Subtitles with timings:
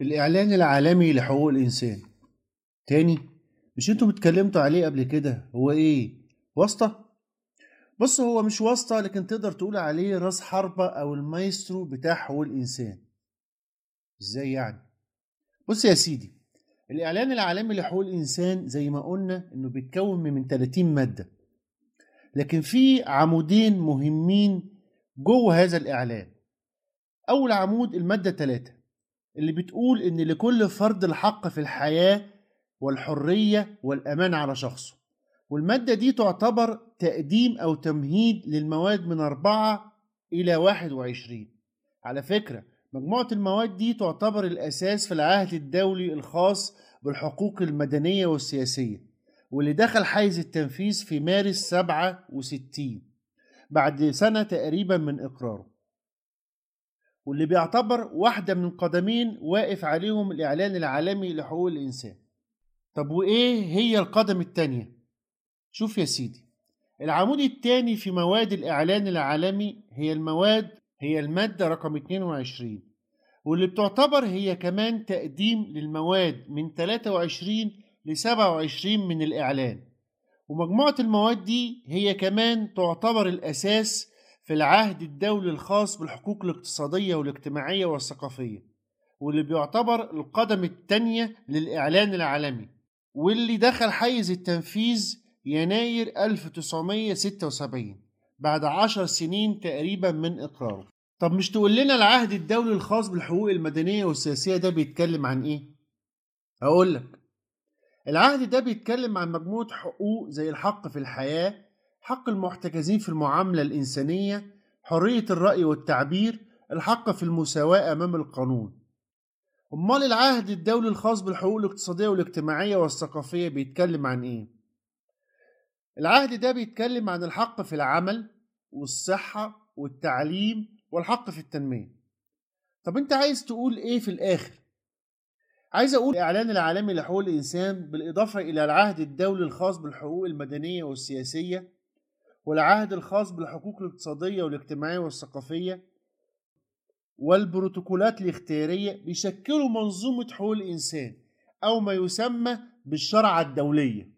[0.00, 2.02] الإعلان العالمي لحقوق الإنسان.
[2.86, 3.18] تاني
[3.76, 6.14] مش أنتوا اتكلمتوا عليه قبل كده؟ هو إيه؟
[6.56, 7.06] واسطة؟
[7.98, 12.98] بص هو مش واسطة لكن تقدر تقول عليه راس حربة أو المايسترو بتاع حقوق الإنسان.
[14.22, 14.78] إزاي يعني؟
[15.68, 16.32] بص يا سيدي
[16.90, 21.28] الإعلان العالمي لحقوق الإنسان زي ما قلنا إنه بيتكون من 30 مادة.
[22.34, 24.62] لكن في عمودين مهمين
[25.18, 26.26] جوه هذا الإعلان.
[27.28, 28.72] أول عمود المادة 3
[29.38, 32.24] اللي بتقول إن لكل فرد الحق في الحياة
[32.80, 34.94] والحرية والأمان على شخصه.
[35.50, 39.92] والمادة دي تعتبر تقديم أو تمهيد للمواد من أربعة
[40.32, 41.48] إلى واحد وعشرين.
[42.04, 42.62] على فكرة
[42.92, 49.02] مجموعة المواد دي تعتبر الأساس في العهد الدولي الخاص بالحقوق المدنية والسياسية
[49.50, 53.02] واللي دخل حيز التنفيذ في مارس 67
[53.70, 55.66] بعد سنة تقريبا من إقراره.
[57.26, 62.14] واللي بيعتبر واحدة من قدمين واقف عليهم الإعلان العالمي لحقوق الإنسان
[62.94, 64.92] طب وإيه هي القدم التانية؟
[65.72, 66.44] شوف يا سيدي
[67.00, 70.70] العمود الثاني في مواد الإعلان العالمي هي المواد
[71.00, 72.82] هي المادة رقم 22
[73.44, 77.72] واللي بتعتبر هي كمان تقديم للمواد من 23
[78.04, 79.80] ل 27 من الإعلان
[80.48, 84.12] ومجموعة المواد دي هي كمان تعتبر الأساس
[84.46, 88.62] في العهد الدولي الخاص بالحقوق الاقتصادية والاجتماعية والثقافية
[89.20, 92.68] واللي بيعتبر القدم الثانية للإعلان العالمي
[93.14, 98.00] واللي دخل حيز التنفيذ يناير 1976
[98.38, 104.04] بعد عشر سنين تقريبا من إقراره طب مش تقول لنا العهد الدولي الخاص بالحقوق المدنية
[104.04, 105.62] والسياسية ده بيتكلم عن إيه؟
[106.62, 107.18] أقول لك
[108.08, 111.65] العهد ده بيتكلم عن مجموعة حقوق زي الحق في الحياة
[112.06, 116.40] حق المحتجزين في المعاملة الإنسانية حرية الرأي والتعبير
[116.72, 118.78] الحق في المساواة أمام القانون.
[119.74, 124.48] أمال العهد الدولي الخاص بالحقوق الاقتصادية والاجتماعية والثقافية بيتكلم عن إيه؟
[125.98, 128.30] العهد ده بيتكلم عن الحق في العمل
[128.72, 131.96] والصحة والتعليم والحق في التنمية.
[132.84, 134.52] طب أنت عايز تقول إيه في الآخر؟
[135.72, 141.75] عايز أقول الاعلان العالمي لحقوق الإنسان بالإضافة إلى العهد الدولي الخاص بالحقوق المدنية والسياسية
[142.46, 145.82] والعهد الخاص بالحقوق الاقتصادية والاجتماعية والثقافية
[147.18, 151.16] والبروتوكولات الاختيارية بيشكلوا منظومة حقوق الإنسان
[151.64, 154.10] أو ما يسمى بالشرعة الدولية.